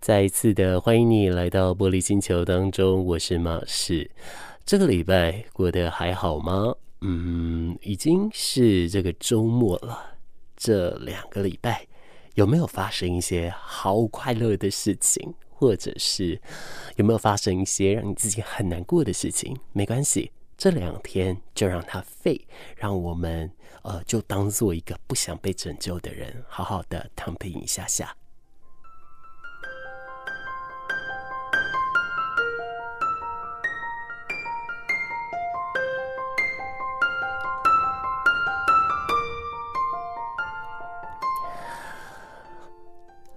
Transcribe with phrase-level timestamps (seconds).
[0.00, 4.08] 再一次的欢迎你来到玻璃星球当中，我是马士。
[4.64, 6.72] 这个礼拜过得还好吗？
[7.00, 10.16] 嗯，已经是这个周末了。
[10.56, 11.86] 这两个礼拜
[12.34, 16.40] 有没有发生一些好快乐的事情，或者是
[16.94, 19.56] 有没有发生一些让你自己很难过的事情？
[19.72, 22.40] 没关系，这两天就让它废，
[22.76, 23.50] 让我们
[23.82, 28.16] 呃就当做一个不想被拯救的人，好好的躺平一下下。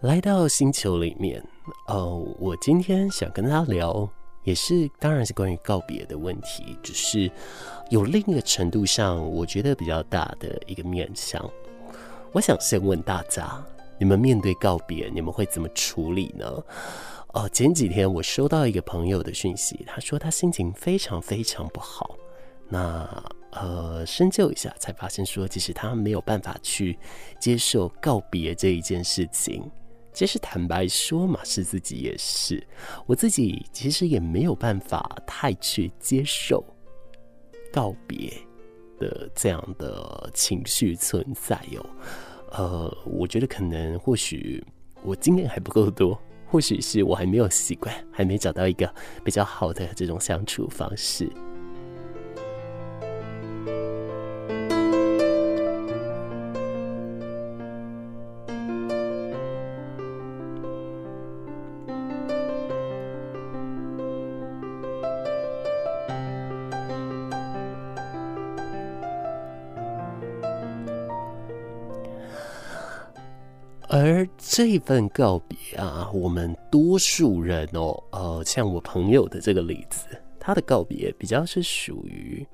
[0.02, 1.44] 来到星球里面，
[1.88, 4.10] 呃，我今天想跟他聊，
[4.44, 7.32] 也是当然是关于告别的问题，只是
[7.92, 11.48] 有另一个程度上，我觉得比较大的一个面向。
[12.32, 13.64] 我想先问大家，
[14.00, 16.52] 你们面对告别，你们会怎么处理呢？
[17.34, 22.18] 哦、前几天我收到一个朋友的讯息，他说他心情非常非常不好。
[22.68, 23.08] 那
[23.52, 26.98] 呃，深究一下，才发现说，其实他没有办法去
[27.40, 29.70] 接受告别这一件事情。
[30.14, 32.66] 其实坦白说嘛，是自己也是，
[33.06, 36.64] 我自己其实也没有办法太去接受
[37.72, 38.32] 告别
[39.00, 41.86] 的这样的情绪存在哟。
[42.52, 44.64] 呃，我觉得可能或许
[45.04, 51.32] 我经验还不够多，或许是我还没有习惯，还没找到一个比较好的这种相处方式。
[73.94, 80.06] 而这份告别啊，我们多数人哦，呃，像我朋友的这个例子，
[80.40, 82.48] 他的告别比较是属于，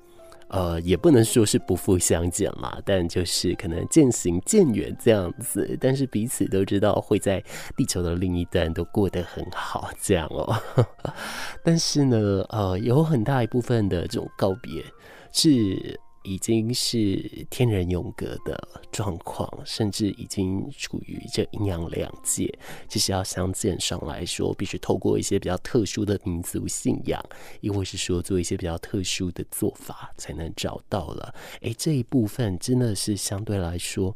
[0.48, 5.78] 呃，也不能说是不复相见啦，但就是可能渐行渐远这样子。
[5.80, 7.40] 但是彼此都知道会在
[7.76, 10.60] 地球的另一端都过得很好，这样哦。
[11.62, 14.84] 但是呢，呃，有很大一部分的这种告别
[15.32, 16.00] 是。
[16.28, 22.52] 已经是天人永隔的状况，甚至已经处于这阴阳两界。
[22.86, 27.24] 其实要相见上来说，必须透过一些比较特殊的民族信仰，
[27.62, 31.34] 亦或是说做一些比较特殊的做法，才能找到了。
[31.62, 34.14] 诶，这一部分真的是相对来说。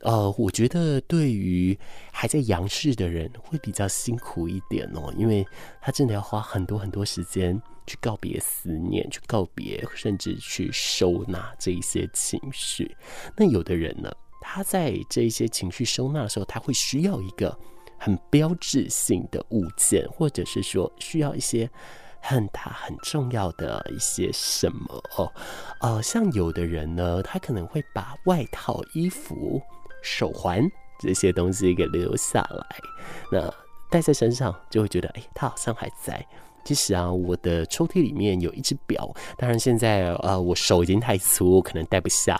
[0.00, 1.78] 呃，我觉得对于
[2.12, 5.46] 还在阳世的人会比较辛苦一点哦，因为
[5.80, 12.96] 他真的要花很多很多时间去告别思念，去告别，甚至去收纳这一些情绪。
[13.36, 17.58] 那有的人呢，他在这一些情绪收纳的时候，他会需要一个
[17.98, 21.70] 很标志性的物件，或者是说需要一些
[22.20, 25.32] 很大很重要的一些什么哦。
[25.80, 29.62] 呃，像有的人呢，他可能会把外套、衣服。
[30.06, 30.62] 手环
[31.00, 32.76] 这些东西给留下来，
[33.32, 33.50] 那
[33.90, 36.22] 戴在身上就会觉得，哎，它好像还在。
[36.64, 42.38] 其实啊，我的抽屉里面有一只表，当然现在呃，我手已经太粗，我可能戴不下。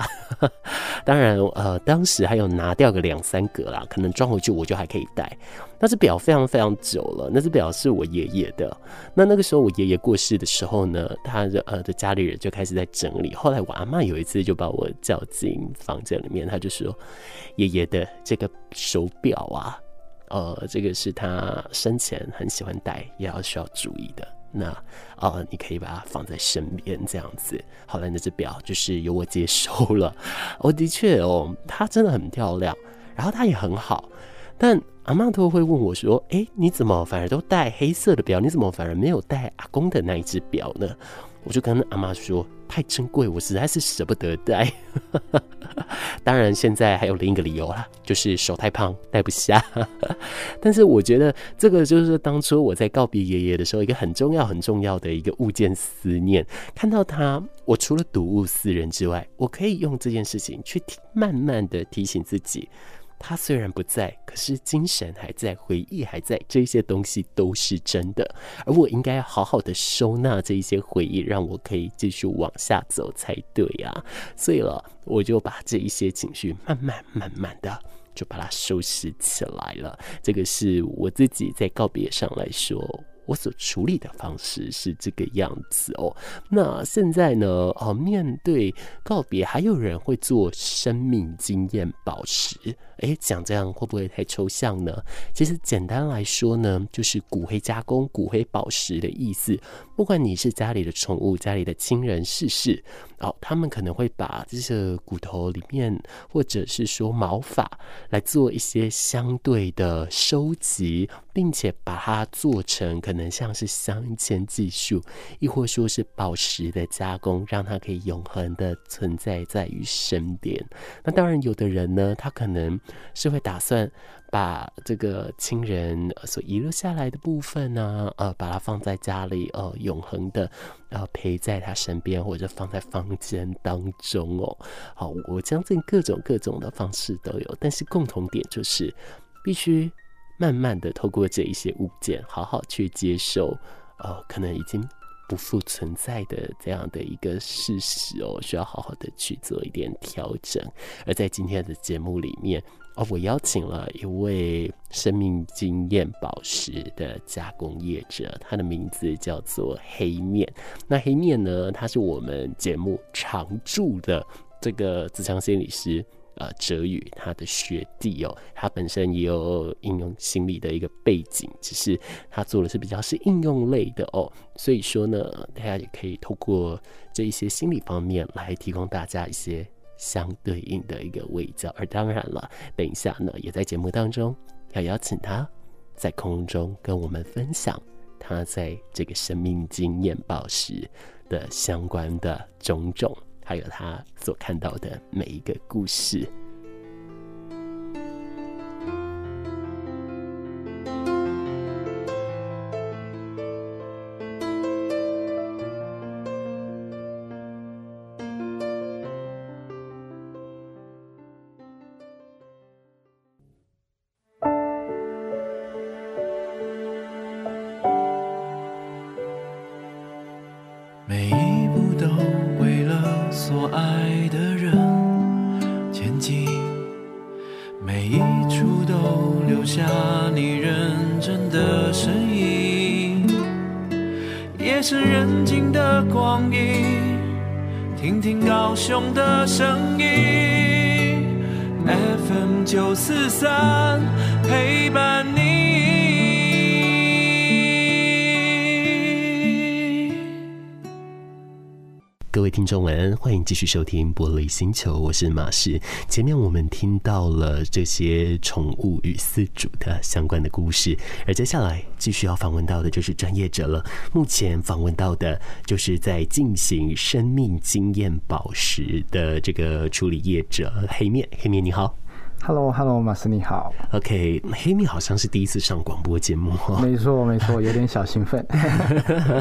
[1.04, 5.30] 当然呃，当时还有拿掉个两三个啦，可能装回去我就还可以戴。
[5.78, 8.74] 那只表非常非常久了，那只表是我爷爷的。
[9.12, 13.34] 那那个时候我爷爷过世的时候呢，他的呃的家里人就开始在整理。
[13.34, 16.96] 后来我阿嬷有一次就把我叫进房间里面，他就说
[17.56, 19.78] ：“爷爷的这个手表啊。”
[20.34, 24.26] 呃，这个是他生前很喜欢戴，也要需要注意的。
[24.50, 24.66] 那
[25.16, 27.62] 呃，你可以把它放在身边这样子。
[27.86, 30.12] 好了那只表就是由我接收了。
[30.58, 32.76] 我、 哦、的确哦，它真的很漂亮，
[33.14, 34.08] 然后它也很好。
[34.58, 38.40] 但阿嬷都会问我说：“哎，你怎么反而都戴黑色的表？
[38.40, 40.88] 你怎么反而没有戴阿公的那一只表呢？”
[41.44, 42.44] 我就跟阿嬷说。
[42.74, 44.68] 太珍贵，我实在是舍不得戴。
[46.24, 49.64] 当然，现在还有另一个理由啦，就是手太胖，戴不下。
[50.60, 56.44] 但是我觉得这个就是当初我在告别爷爷的时候，一个很重要、很重要的一个物件思念。
[56.74, 60.82] 看到他，我除了睹物思人之外，我可以用这件事情去
[61.12, 62.68] 慢慢的提醒自己。
[63.18, 68.34] 他虽然不在，可是精神还在，回忆还在，这些东西都是真的。
[68.66, 74.04] 而我应该要好好的收纳这一些回忆，让我可以继续往下走才对啊。
[74.36, 77.78] 所以了，我就把这一些情绪慢慢慢慢的
[78.14, 79.98] 就把它收拾起来了。
[80.22, 86.14] 这个是我自己在告别上来说，我所处理的方式是这个样子哦。
[86.48, 87.46] 那现在呢？
[87.76, 92.56] 哦，面对告别，还有人会做生命经验宝石。
[92.98, 95.02] 诶，讲这样会不会太抽象呢？
[95.34, 99.58] 其实简单来说呢，就是骨灰加工、骨灰宝石的意思。
[99.96, 102.82] 不管你是家里的宠物、家里的亲人逝世，
[103.18, 106.00] 哦，他们可能会把这些骨头里面，
[106.30, 107.68] 或者是说毛发，
[108.10, 115.00] 来做一些相对的收集，并且把它做成可可能像是镶嵌技术，
[115.38, 120.60] 亦或说是宝石的加工，让它可以永恒的存在在于身边。
[121.04, 122.78] 那当然，有的人呢，他可能
[123.14, 123.88] 是会打算
[124.32, 130.50] 把这个亲人所遗留下来的部分呢，呃，把它放在家里，呃，永恒的
[130.88, 134.58] 呃陪在他身边，或者放在房间当中哦。
[134.96, 138.92] 好，我相信各种各种的方式都有，但是共同点就是
[139.44, 139.88] 必须
[140.38, 143.56] 慢慢的透过这一些物件，好好去接受，
[143.98, 144.86] 呃，可能已经
[145.28, 150.62] 不复存在的这样的一个事实哦，需要好好的去做一点调整。
[151.06, 152.62] 而在今天的节目里面。
[152.96, 160.48] 哦，我邀请了一位生命经验宝石的加工业者，他的名字叫做黑面。
[160.86, 164.24] 那黑面呢，他是我们节目常驻的
[164.60, 168.36] 这个自强心理师，呃，哲宇他的学弟哦。
[168.54, 171.98] 他本身也有应用心理的一个背景，只是
[172.30, 174.30] 他做的是比较是应用类的哦。
[174.56, 175.22] 所以说呢，
[175.54, 176.80] 大家也可以透过
[177.12, 179.66] 这一些心理方面来提供大家一些。
[179.96, 184.34] 相对应的一个卫教，而当然了，等一下呢，也在节目当中
[184.72, 185.48] 要邀请他
[185.94, 187.80] 在空中跟我们分享
[188.18, 190.90] 他在这个生命经验宝石
[191.28, 196.28] 的相关的种种，还有他所看到的每一个故事。
[252.34, 255.80] 各位听众晚安，欢迎继续收听《玻璃星球》，我是马氏。
[256.08, 260.98] 前面我们听到了这些宠物与饲主的相关的故事，
[261.28, 263.86] 而接下来继续要访问到的就是专业者了。
[264.12, 271.28] 目前访问到的就是在进行生命经验宝石的这个处理业者黑面。
[271.38, 271.96] 黑面你好。
[272.46, 273.72] Hello，Hello，马斯你好。
[273.92, 276.52] OK，黑米好像是第一次上广播节目。
[276.82, 278.46] 没错，没错，有点小兴奋。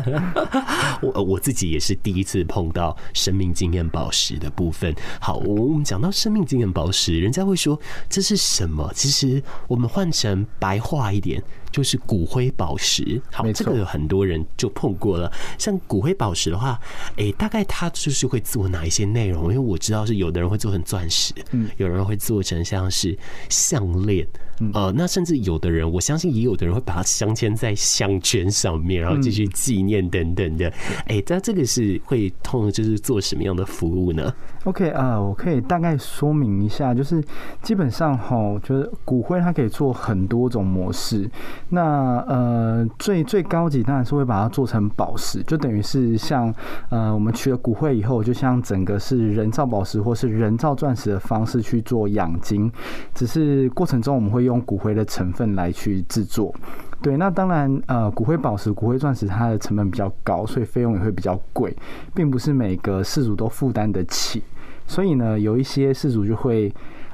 [1.04, 4.96] 我我自己也是第一次碰到生命经验宝石的部分。
[5.20, 7.78] 好，我们讲到生命经验宝石，人家会说
[8.08, 8.90] 这是什么？
[8.96, 11.44] 其实我们换成白话一点。
[11.74, 15.30] 就是骨灰宝石，好，这个有很多人就碰过了。
[15.58, 16.80] 像骨灰宝石的话，
[17.18, 19.46] 哎、欸，大概它就是会做哪一些内容？
[19.46, 23.18] 因为我知道是有的人会做成钻石，嗯，有人会做成像是
[23.50, 24.26] 项链。
[24.72, 30.70] 呃，那甚至有的人，我相信也有的人会把它镶嵌在项圈上面，然后继续纪念等等的。
[31.08, 34.32] 哎、嗯，那、欸、这个是会通就是做什么样的服务呢
[34.66, 37.22] ？OK 啊、呃，我可以大概说明一下，就是
[37.64, 41.30] 基本上哈，就是骨灰它可以做很多种模式。
[41.74, 46.54] 那呃，最最高级当然是会把它做成宝石，就等于是像
[46.90, 52.72] 呃，我们取了骨灰以后，就像整个是人造宝石或是人造钻石的方式去做养金，
[53.16, 54.44] 只是过程中我们会。
[54.44, 56.54] 用骨灰的成分来去制作，
[57.02, 61.74] 对，那当然，呃，骨灰宝石、骨灰钻石，它的成本比较高，所以费用也会比较贵，
[62.14, 64.44] 并不是每个饲主都负担得起。
[64.86, 66.70] 所以呢，有一些饲主就会，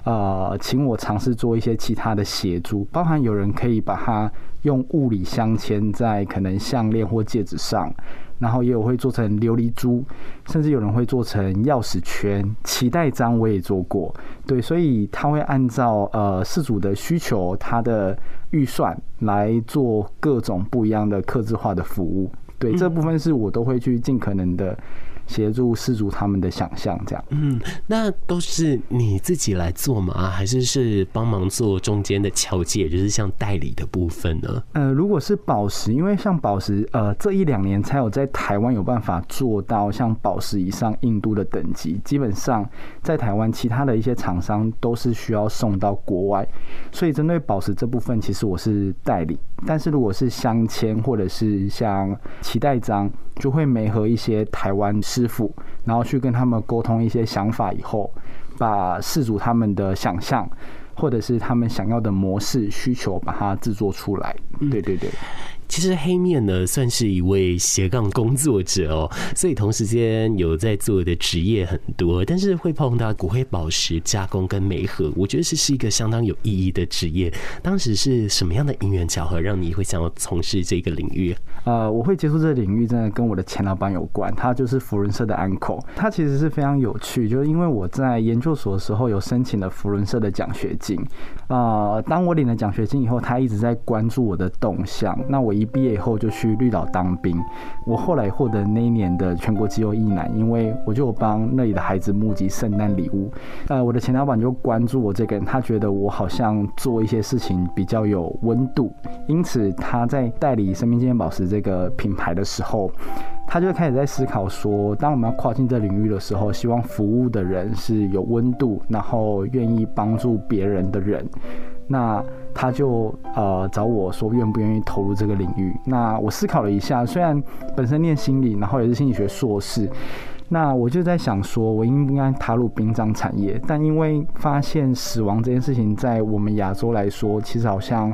[0.05, 4.31] 呃，请我尝试做一些其他的协助，包含有人可以把它
[4.63, 7.93] 用物理镶嵌在可能项链或戒指上。
[8.39, 10.01] 然后也有会做成琉璃珠，
[10.47, 14.15] 甚至有人会做成钥匙圈、脐带章，我也做过。
[14.47, 18.17] 对，所以他会按照呃事主的需求，他的
[18.51, 22.31] 预算来做各种不一样的客制化的服务。
[22.57, 24.77] 对，这部分是我都会去尽可能的
[25.29, 27.24] 协助失主他们的想象这样。
[27.29, 27.57] 嗯，
[27.88, 30.29] 那都是你自己来做吗？
[30.29, 34.62] 还是是帮忙做中间的桥接，就是像代理的部分呢？
[34.74, 42.67] 呃，如果是宝石，因为像宝石，呃，这一两年才有在台湾有办法做到像宝石以上硬度的等级，基本上
[43.03, 46.48] 在台湾其他的一些厂商都是需要送到国外，
[46.91, 49.38] 所以针对宝石这部分，其实我是代理。
[49.67, 58.09] 但是如果是镶嵌或者是像脐带章，就会没和一些台湾师傅，然后去跟他们沟通一些想法，以后
[58.57, 60.49] 把事主他们的想象
[60.95, 64.35] 或者是他们想要的模式需求，把它制作出来。
[64.71, 65.09] 对对对。
[65.69, 77.31] 其实黑面呢，算是一位斜杠工作者哦，所以同时间有在做的职业很多，但是会碰到骨灰宝石加工跟媒合，我觉得这是一个相当有意义的职业。
[77.61, 81.35] 当时是什么样的因缘巧合，让你会想要从事这个领域？
[81.65, 90.99] 呃，我会接触这个领域，真的跟我的前老板有关，他就是福伦社的 uncle，他其实是非常有趣，就是因为我在研究所的时候有申请了福伦社的奖学金，
[91.47, 95.53] 呃，当我领了奖学金以后，他一直在关注我的动向，那我。
[95.59, 97.37] 一毕业以后就去绿岛当兵，
[97.85, 103.31] 我后来获得那一年的全国自由役男，因为我就帮那里的孩子募集圣诞礼物。
[103.67, 108.91] 呃，我的前老板就关注我这个人，他觉得我好像做一些事情比较有温度，
[109.27, 112.91] 因此他在代理生命纪念宝石这个品牌的时候，
[113.47, 121.27] 他就开始在思考说，当我们要跨进这领域的时候，希望服务的人是有温度，然后愿意帮助别人的人。
[121.91, 122.23] 那
[122.61, 125.73] 他就呃找我说愿不愿意投入这个领域。
[125.85, 127.41] 那我思考了一下，虽然
[127.73, 129.89] 本身念心理，然后也是心理学硕士，
[130.49, 133.57] 那我就在想说，我应不应该踏入殡葬产业？
[133.65, 138.13] 但因为发现死亡这件事情，在我们亚洲来说，其实好像。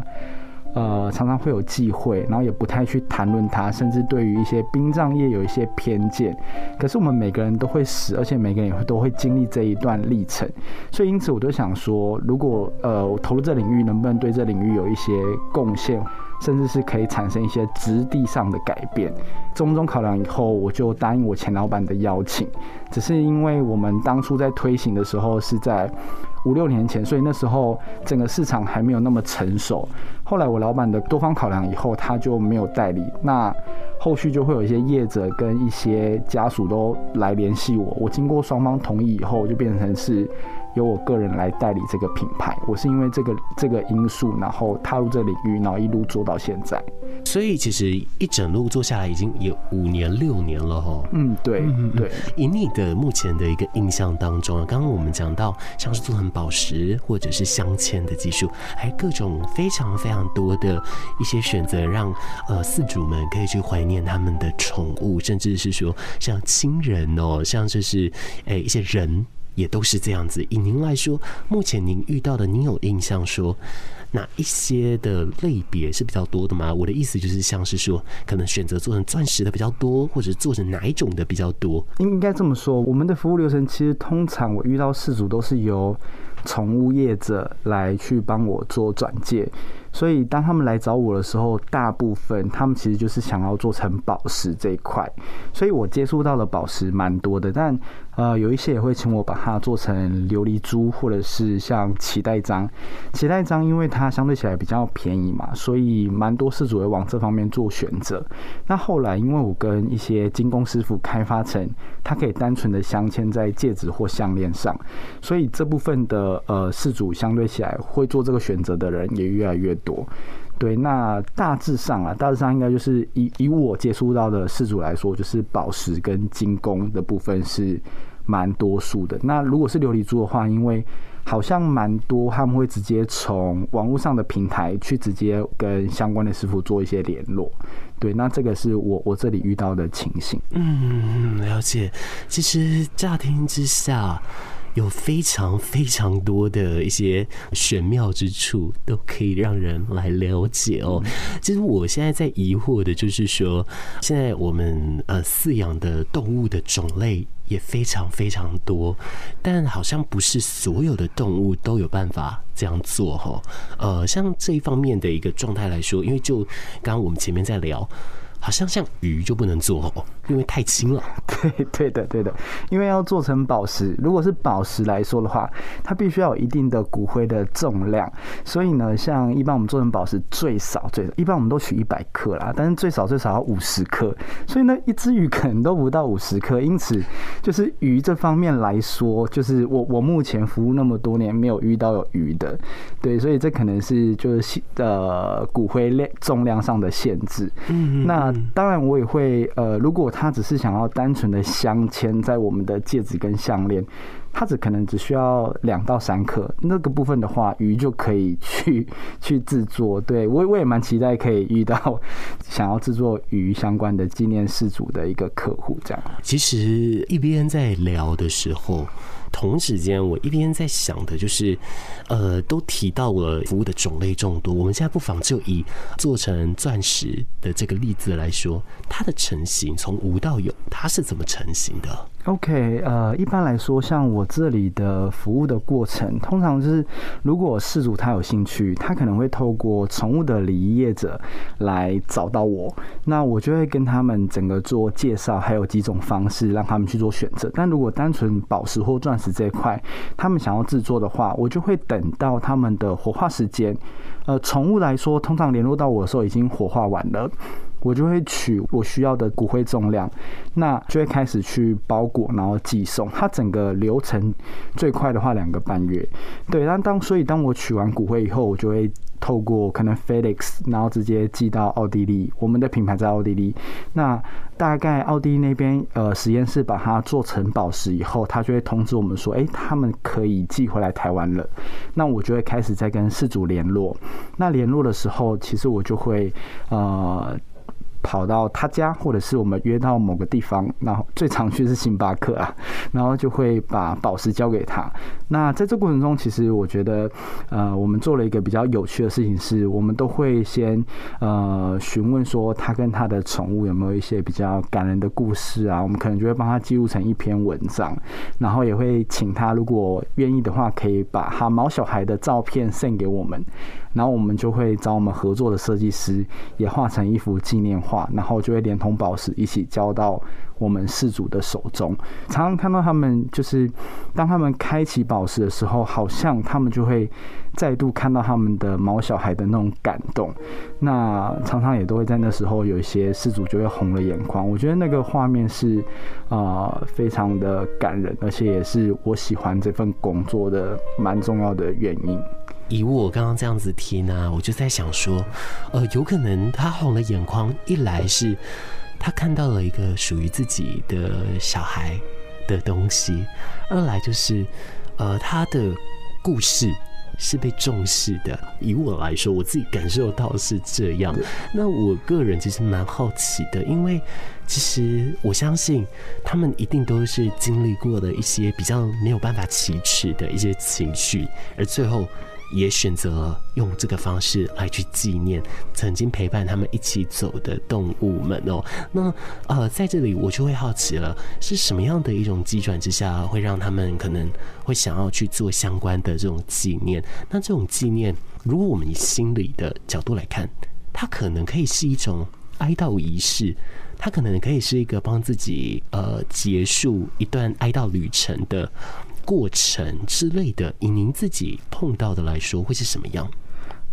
[0.76, 6.38] 呃，常常会有忌讳，然后也不太去谈论它，甚至对于一些殡葬业有一些偏见。
[6.78, 10.48] 可是我们每个人都会死，而且每个人也都会经历这一段历程。
[10.92, 15.14] 所以因此，我就想说，如果呃我投入这领域，能不能对这领域有一些
[15.54, 16.04] 贡献，
[16.42, 19.14] 甚至是可以产生一些质地上的改变？
[19.54, 22.46] 种种考量以后，我就答应我前老板的邀请。
[22.92, 25.90] 只是因为我们当初在推行的时候是在
[26.44, 29.88] 五六年前，所以那时候整个市场还没有那么成熟。
[30.26, 33.04] 后来我老板的多方考量以后，他就没有代理。
[33.22, 33.56] 那
[34.00, 37.96] 后续就会有一些业者跟一些家属都来联系我。
[38.00, 40.30] 我经过双方同意以后，就变成是。
[40.76, 46.84] 由我个人来代理这个品牌，我是因为这个这个因素，然后踏入这个领域，然后一路做到现在。
[47.24, 47.90] 所以其实
[48.20, 51.02] 一整路做下来已经有五年六年了哈。
[51.14, 52.12] 嗯，对，嗯对。
[52.36, 60.82] 以你的目前的一个印象当中啊，刚刚我们讲到像是做成宝石或者是镶嵌的技术，还各种非常非常多的
[61.20, 62.14] 一些选择，让
[62.48, 68.12] 呃饲主们可以去怀念他们的宠物，甚至是说像亲人哦，像就是
[68.46, 69.26] 诶一些人。
[69.56, 70.46] 也都是这样子。
[70.50, 73.56] 以您来说，目前您遇到的，您有印象说
[74.12, 76.74] 哪一些的类别是比较多的吗？
[76.74, 81.86] 我的意思就是，像是说，可能选择做成钻石的比较多，或者做成哪一种的比较多？
[81.98, 85.96] 应该这么说，我们的服务流程其实通常我遇到事主都是由
[86.46, 89.50] 宠物业者来去帮我做转介。
[89.92, 95.10] 所以当他们来找我的时候，大部分他们其实就是想要做成宝石这一块，
[95.54, 97.78] 所以我接触到的宝石蛮多的，但
[98.16, 102.70] 呃有一些也会请我把它做成琉璃珠，或者是像脐带章。
[103.14, 108.26] 脐带章因为它相对起来比较便宜嘛，所以蛮多事主会往这方面做选择。
[108.68, 111.70] 那后来因为我跟一些精工师傅开发成，
[112.04, 114.76] 它可以单纯的镶嵌在戒指或项链上，
[115.22, 120.06] 所以这部分的呃事主相对起来会做这个选择的人也越来越多。
[120.58, 127.80] 对，那大致上啊，大致上应该就是以以我接触到的饲主来说，就是宝石跟精工的部分是
[128.26, 129.20] 蛮多数的。
[129.22, 130.84] 那如果是琉璃珠的话，因为
[131.26, 137.52] 好像蛮多他们会直接从网络上的平台去直接跟相关的师傅做一些联络。
[138.00, 140.40] 对，那这个是我我这里遇到的情形。
[140.52, 141.92] 嗯，了解。
[142.28, 144.22] 其实乍听之下。
[144.76, 151.04] 有非常非常多的一些玄妙之处，都可以让人来了解哦。
[151.42, 153.66] 其实我现在在疑惑的就是说，
[154.02, 158.96] 现在我们呃饲养的动物的种类也非常非常多，
[159.42, 163.42] 但好像不是所有的动物都有办法这样做哈。
[163.78, 166.44] 呃，像这一方面的一个状态来说，因为就
[166.82, 167.88] 刚刚我们前面在聊。
[168.46, 171.02] 好像像鱼就不能做哦，因为太轻了。
[171.42, 172.32] 对对的对的，
[172.70, 175.50] 因为要做成宝石，如果是宝石来说的话，
[175.84, 178.08] 它必须要有一定的骨灰的重量。
[178.44, 184.16] 所以呢，像一般我们做成宝石最少最少，一般我们都取一百克啦，但是最少最少要五十克。
[184.46, 186.62] 所以呢，一只鱼可能都不到五十克。
[186.62, 187.02] 因此，
[187.42, 192.56] 就是鱼这方面来说，就是我我目前服务那么多年，没有遇到有鱼的。
[193.02, 197.52] 对，所以这可能是就是呃骨灰量重量上的限制。
[197.70, 203.86] 嗯，那当然我也会呃，如果他只是想要单纯的镶嵌在我们的戒指跟项链。
[204.38, 208.86] 他只可能只需要两到三克，那个部分的话，鱼就可以去
[209.22, 210.02] 去制作。
[210.02, 211.98] 对，我我也蛮期待可以遇到
[212.44, 216.04] 想要制作鱼相关的纪念事主的一个客户，这样。
[216.22, 216.58] 其实
[217.08, 218.86] 一边在聊的时候。
[219.36, 221.60] 同时间，我一边在想的就是，
[222.08, 224.54] 呃，都提到了服务的种类众多。
[224.54, 225.62] 我们现在不妨就以
[225.98, 236.84] 做成钻石的这个例子来说，它的成型从无到有，它是怎么成型的？OK，呃，一般来说，像我这里的服务的过程，通常是
[237.22, 241.20] 如果事主他有兴趣，他可能会透过宠物的礼仪业者
[241.60, 242.74] 来找到我，
[243.06, 247.50] 那我就会跟他们整个做介绍，还有几种方式让他们去做选择。
[247.54, 249.80] 但如果单纯宝石或钻石，这一块，
[250.18, 253.78] 他们想要制作的话，我就会等到他们的火化时间。
[254.26, 257.30] 呃，宠物来说，通常联络到我的时候已经火化完了，
[257.86, 260.10] 我就会取我需要的骨灰重量，
[260.56, 263.08] 那就会开始去包裹，然后寄送。
[263.10, 264.34] 它整个流程
[264.76, 266.06] 最快的话两个半月。
[266.50, 268.92] 对，但当所以当我取完骨灰以后，我就会。
[269.18, 273.56] 透过可能 FedEx，然后直接寄到奥地利，我们的品牌在奥地利。
[273.94, 274.22] 那
[274.56, 281.50] 大概奥地利那边呃实验室把它做成宝石以后，他就会通知我们说，哎，他们可以寄回来台湾了。
[281.96, 283.98] 那我就会开始在跟事主联络。
[284.38, 286.32] 那联络的时候，其实我就会
[286.70, 287.36] 呃。
[288.06, 292.56] 跑到他家，或者是我们约到某个地方，然后最常去是星巴克啊，
[292.94, 294.88] 然后就会把宝石交给他。
[295.28, 297.10] 那在这过程中，其实我觉得，
[297.50, 300.86] 呃，我们做了一个比较有趣的事情，是我们都会先
[301.20, 307.98] 呃询问说他跟他的宠物有没有一些比较感人的故事啊，我们可能就会帮他记录成一篇文章，
[308.38, 313.44] 然后也会请他如果愿意的话，可以把他毛小孩的照片送给我们。
[313.96, 316.26] 然后我们就会找我们合作的设计师，
[316.58, 320.20] 也画成一幅纪念画，然后就会连同宝石一起交到
[320.58, 321.96] 我们事主的手中。
[322.28, 323.70] 常常看到他们，就是
[324.14, 327.10] 当他们开启宝石的时候，好像他们就会
[327.54, 330.34] 再度看到他们的毛小孩的那种感动。
[330.80, 334.50] 那常常也都会在那时候有一些事主就会红了眼眶。
[334.50, 335.84] 我觉得那个画面是
[336.30, 342.20] 啊、非常的感人，而且也是我喜欢这份工作的蛮重要的原因。
[342.68, 345.24] 以我刚刚这样子听呢，我就在想说，
[345.72, 348.36] 呃，有可能他红了眼眶，一来是
[348.98, 351.96] 他看到了一个属于自己的小孩
[352.48, 353.24] 的东西，
[353.70, 354.44] 二来就是，
[354.98, 355.72] 呃，他的
[356.24, 356.74] 故事
[357.20, 358.38] 是被重视的。
[358.60, 361.16] 以我来说，我自己感受到是这样。
[361.54, 364.02] 那我个人其实蛮好奇的，因为
[364.48, 365.86] 其实我相信
[366.24, 372.08] 他们一定都是经历过的一些比较没有办法启齿的一些情绪，而最后。
[372.56, 378.64] 也选择用这个方式来去纪念曾经陪伴他们一起走的动物们哦。
[378.94, 379.14] 那
[379.48, 384.32] 呃，在这里我就会好奇了，是什么样的一种机转之下，会让他们可能
[384.64, 387.04] 会想要去做相关的这种纪念？
[387.30, 390.50] 那这种纪念，如果我们以心理的角度来看，
[390.94, 392.26] 它可能可以是一种
[392.60, 393.54] 哀悼仪式，
[393.98, 398.72] 它可能可以是一个帮自己呃结束一段哀悼旅程的。
[399.26, 403.28] 过程之类的，以您自己碰到的来说，会是什么样？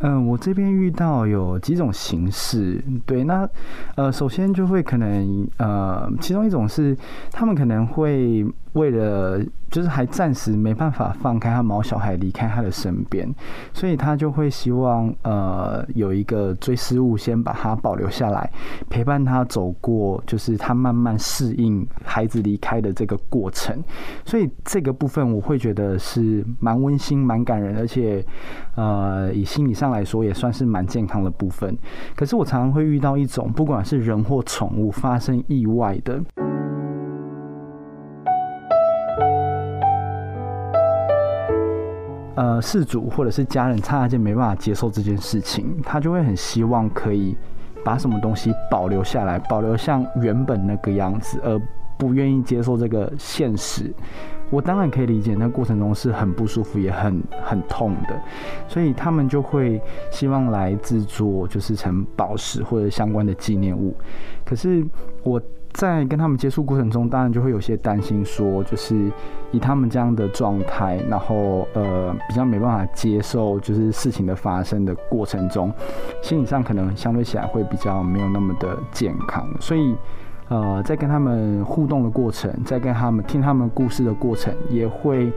[0.04, 3.48] 嗯，我这边遇到有几种形式，对，那
[3.94, 6.96] 呃，首先就会可能呃，其中一种是
[7.30, 13.32] 他们可能会为了就是还暂时没办法放开他毛小孩离开他的身边，
[13.72, 18.50] 所以他就会希望呃有一个追思物先把它保留下来，
[18.90, 23.80] 陪伴他走过就是他慢慢适应孩子离开的这个过程，
[24.24, 28.24] 所以这个部分我会觉得是蛮温馨、蛮感人，而且
[28.74, 29.92] 呃以心理上。
[29.92, 31.76] 来说也算是蛮健康的部分，
[32.16, 36.18] 可是我常常会遇到一种，不管是人或宠物发生意外的，
[42.34, 47.36] 呃，事主或者是家人，差一件没办法接受这件事情，他就会很希望可以
[47.84, 51.60] 把什么东西保留下来，保留像原本那个样子，而
[51.98, 53.92] 不愿意接受这个现实。
[54.50, 58.20] 我当然可以理解，那过程中是很不舒服，也很很痛的，
[58.68, 63.96] 所以他们就会希望来制作，就是成宝石或者相关的纪念物。
[64.44, 64.84] 可是
[65.22, 65.40] 我
[65.72, 69.10] 在跟他们接触过程中，当然就会有些担心，说就是
[69.50, 75.72] 以他们这样的状态，然后呃比较没办法接受，就是事情的发生的过程中，
[76.22, 79.96] 心理上可能相对起来会比较没有那么的健康，所以。
[80.48, 85.32] 呃，在跟他们互动的过程，在跟他们听他们故事的过程，也会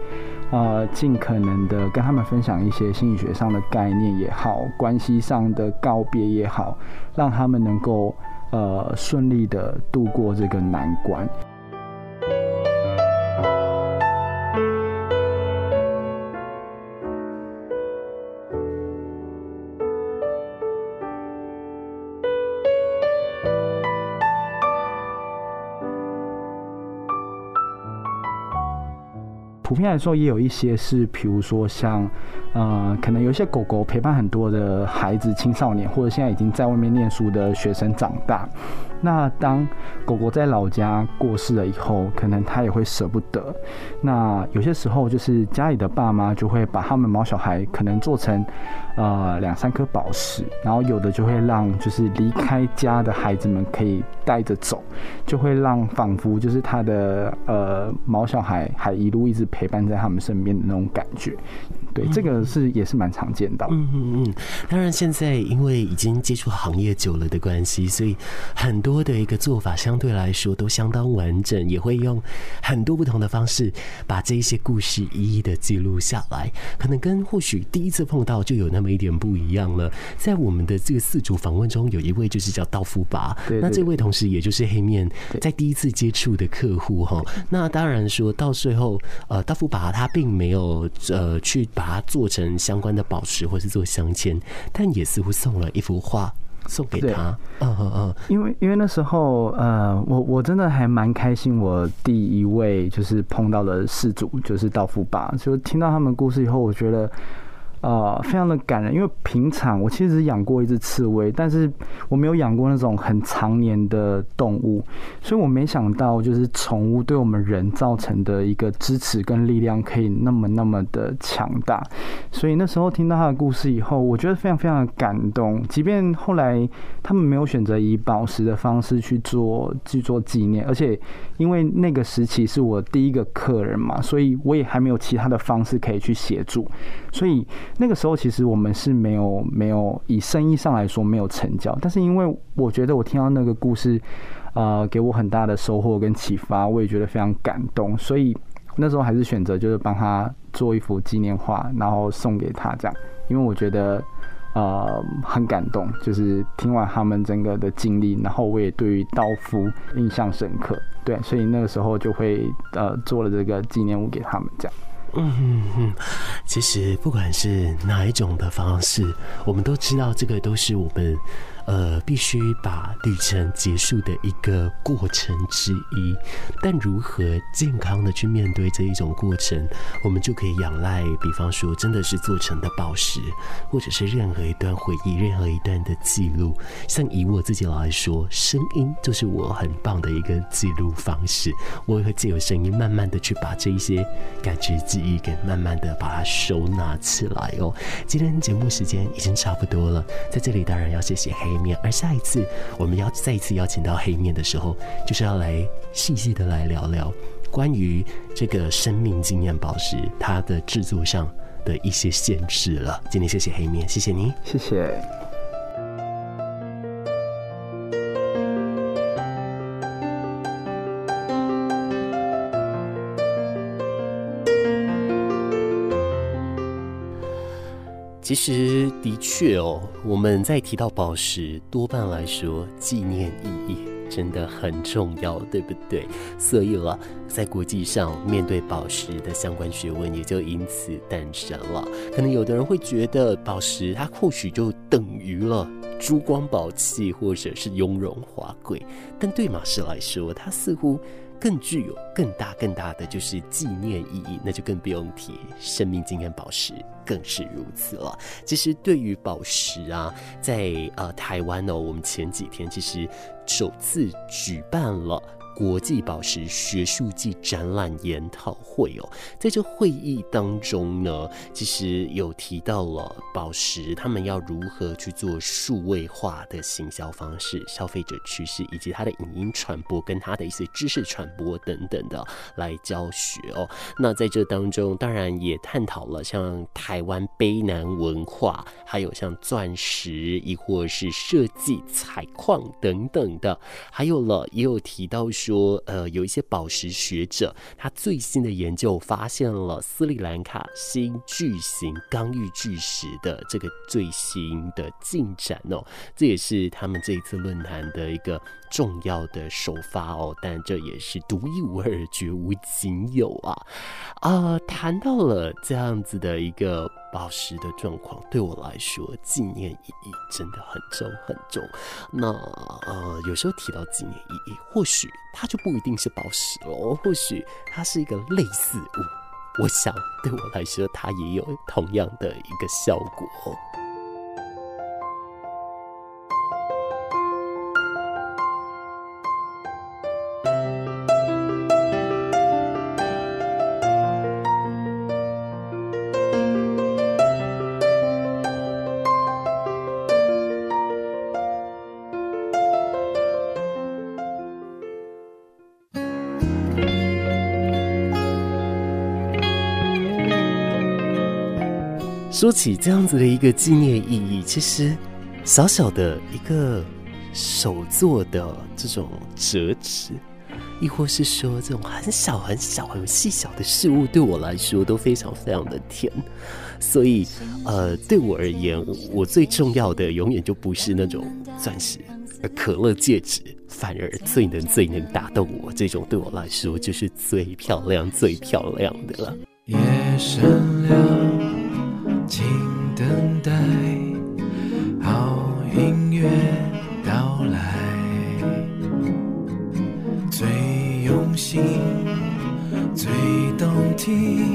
[0.52, 6.78] 呃尽可能的跟他们分享一些心理学上的概念也好，关系上的告别也好，
[7.16, 8.14] 让他们能够
[8.56, 11.28] 呃顺利的度过这个难关。
[29.76, 32.10] 普遍来说，也有一些是，比如说像，
[32.54, 38.48] 呃，可能有一些狗狗陪伴很多的孩子、青少年，或者现在已经在外面念书的学生长大。
[39.06, 39.68] 那当
[40.04, 43.56] 狗狗在老家过世了以后，可能他也会舍不得。
[44.02, 48.44] 那有些时候，就是家里的爸妈就会把他们毛小孩可能做成，
[48.98, 54.84] 呃，两三颗宝石，然后有的就会让就是离开家的孩子们可以带着走，
[55.24, 61.38] 就会让仿佛就是他的呃毛小孩还一路一直陪伴在他们身边的那种感觉。
[61.96, 63.74] 对，这个是也是蛮常见到的。
[63.74, 64.34] 嗯嗯嗯。
[64.68, 68.14] 当然，现在因为已经接触行业久了的关系，所以
[68.54, 72.22] 很多的一个做法相对来说都相当完整，也会用
[72.62, 73.72] 很多不同的方式
[74.06, 76.52] 把这一些故事一一的记录下来。
[76.78, 79.90] 可能跟或许第一次碰到就有那么一点不一样了。
[80.18, 87.22] 在我们的这个四组访问中，有一位就是叫道夫拔，那这位同时也就是黑面在第一次接触的客户哈。
[87.50, 91.85] 那当然说到最后，呃，道夫拔他并没有呃去把。
[91.86, 94.42] 把它做成相关的宝石，或是做镶嵌，
[94.74, 96.34] 但也似乎送了一幅画
[96.66, 97.38] 送给他。
[97.60, 101.60] 嗯嗯嗯，因为因为那时候，呃，我我真的还蛮开心。
[101.60, 107.08] 我第一位就是碰到的事主就是道夫爸，就听到他们故事以后，我觉得。
[107.86, 111.72] 呃，非常的感人，因为平常我其实养过一只刺猬，但是
[112.10, 114.84] 我没有养过那种很长年的动物，
[115.22, 121.84] 所以我没想到就是宠物对我们人造成的一个支持跟力量可以那么那么的强大，
[122.32, 125.62] 所以那时候听到他的故事以后，我觉得非常非常的感动。
[125.70, 126.68] 即便后来
[127.04, 131.00] 他们没有选择以宝石的方式去做去做纪念，而且
[131.38, 136.68] 因为那个时期是我第一个客人嘛，所以我也还没有其他的方式可以去协助，
[137.12, 137.46] 所以。
[137.78, 144.00] 那个时候其实我们是没有没有以生意上来说没有成交，但是因为我觉得我听到那个故事，
[144.54, 148.36] 呃，给我很大的收获跟启发，我也觉得非常感动，所以
[148.78, 152.96] 那时候还是选择就是帮他做一幅纪念画，然后送给他这样，
[153.28, 154.02] 因为我觉得
[154.54, 164.74] 呃很感动，就是听完他们整个的经历，然后我也对于道夫印象深刻，对，所以那个时候就会呃做了这个纪念物给他们这样。
[165.16, 165.94] 嗯嗯嗯，
[166.46, 169.04] 其实不管是哪一种的方式，
[169.46, 171.18] 我们都知道这个都是我们。
[171.66, 176.16] 呃，必须把旅程结束的一个过程之一，
[176.62, 177.24] 但如何
[177.54, 179.68] 健康的去面对这一种过程，
[180.04, 183.20] 我们就可以仰赖，比方说，真的是做成的宝石，
[183.68, 186.56] 或者是任何一段回忆，任何一段的记录。
[186.88, 191.52] 像以我自己来说，声音就是我很棒的一个记录方式。
[191.88, 194.06] 我也会借由声音，慢慢的去把这一些
[194.44, 197.74] 感觉记忆给慢慢的把它收纳起来哦。
[198.06, 201.55] 今天节目时间已经差不多了，在这里当然要谢谢黑。
[201.58, 202.46] 面，而下一次
[202.78, 207.12] 我们要再一次邀请到黑面的时候，就是要来细细的来聊聊
[207.52, 211.30] 关于这个生命经验宝石它的制作上
[211.64, 213.02] 的一些限制了。
[213.10, 215.25] 今天谢谢黑面，谢谢你，谢谢。
[228.26, 233.78] 其实的确哦，我们在提到宝石，多半来说纪念意义
[234.10, 236.08] 真的很重要，对不对？
[236.40, 241.88] 所以了，在国际上面对宝石的相关学问也就因此诞生了。
[242.16, 248.84] 可能有的人会觉得宝石它或许就等于了珠光宝气或者是雍容华贵，
[249.20, 251.00] 但对马氏来说，它似乎。
[251.40, 256.74] 更具有更大更大的就是纪念意义，那就更不用提生命经验宝石
[257.06, 258.18] 更是如此了。
[258.46, 263.08] 其实对于宝石啊，在呃台湾呢、我们前几天其实
[263.46, 265.22] 首次举办了
[265.56, 269.10] 国际宝石学术暨展览研讨会哦。
[269.40, 282.24] 在这会议当中呢，其实有提到了宝石他们要如何去做数位化的行销方式、消费者趋势以及它的影音传播跟它的一些知识传播等等的
[282.56, 283.68] 来教学哦。
[283.98, 293.58] 那在这当中，当然也探讨了像台湾卑南文化，还有像钻石，亦或是设计、采矿等等的，
[293.90, 308.42] 还有了也有提到说，呃，有一些宝石学者，他最新的研究发现了斯里兰卡新巨型刚玉巨石的这个最新的进展哦，这也是他们这一次论坛的一个
[308.76, 313.56] 重要的首发哦，但这也是独一无二、绝无仅有啊！
[314.20, 321.64] 啊、谈到了这样子的一个宝石的状况，对我来说，纪念意义真的很重很重。
[322.12, 329.64] 那呃，有时候提到纪念意义，或许它就不一定是宝石哦，或许它是一个类似物。
[329.64, 333.56] 我想对我来说，它也有同样的一个效果。
[362.46, 364.96] 说起这样子的一个纪念意义，其实
[365.44, 366.86] 小小的一个
[367.34, 370.12] 手做的这种折纸，
[370.80, 376.14] 亦或是说这种很小很小很细小的事物，对我来说都非常非常的甜。
[376.80, 377.26] 所以，
[377.66, 378.80] 呃，对我而言，
[379.12, 381.26] 我最重要的永远就不是那种
[381.58, 381.98] 钻石，
[382.44, 385.74] 而可乐戒指反而最能最能打动我。
[385.74, 389.36] 这种对我来说就是最漂亮最漂亮的了。
[389.66, 389.76] 夜
[390.20, 390.44] 深
[390.84, 391.65] 了。
[392.28, 392.44] 请
[392.96, 393.52] 等待
[395.02, 396.28] 好音乐
[397.06, 397.76] 到来，
[400.32, 400.48] 最
[401.06, 401.62] 用心、
[402.96, 403.12] 最
[403.58, 404.55] 动听，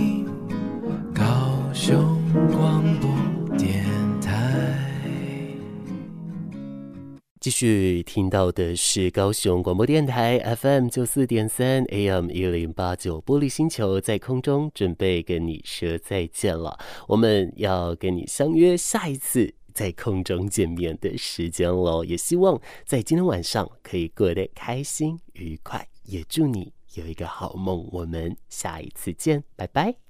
[7.40, 30.00] 继续听到的是高雄广播电台 FM 九四点三 AM 一零八九玻璃星球在空中准备跟你说再见了，我们要跟你相约下一次在空中见面的时间喽，也希望在今天晚上可以过得开心愉快，也祝你有一个好梦，我们下一次见，拜拜。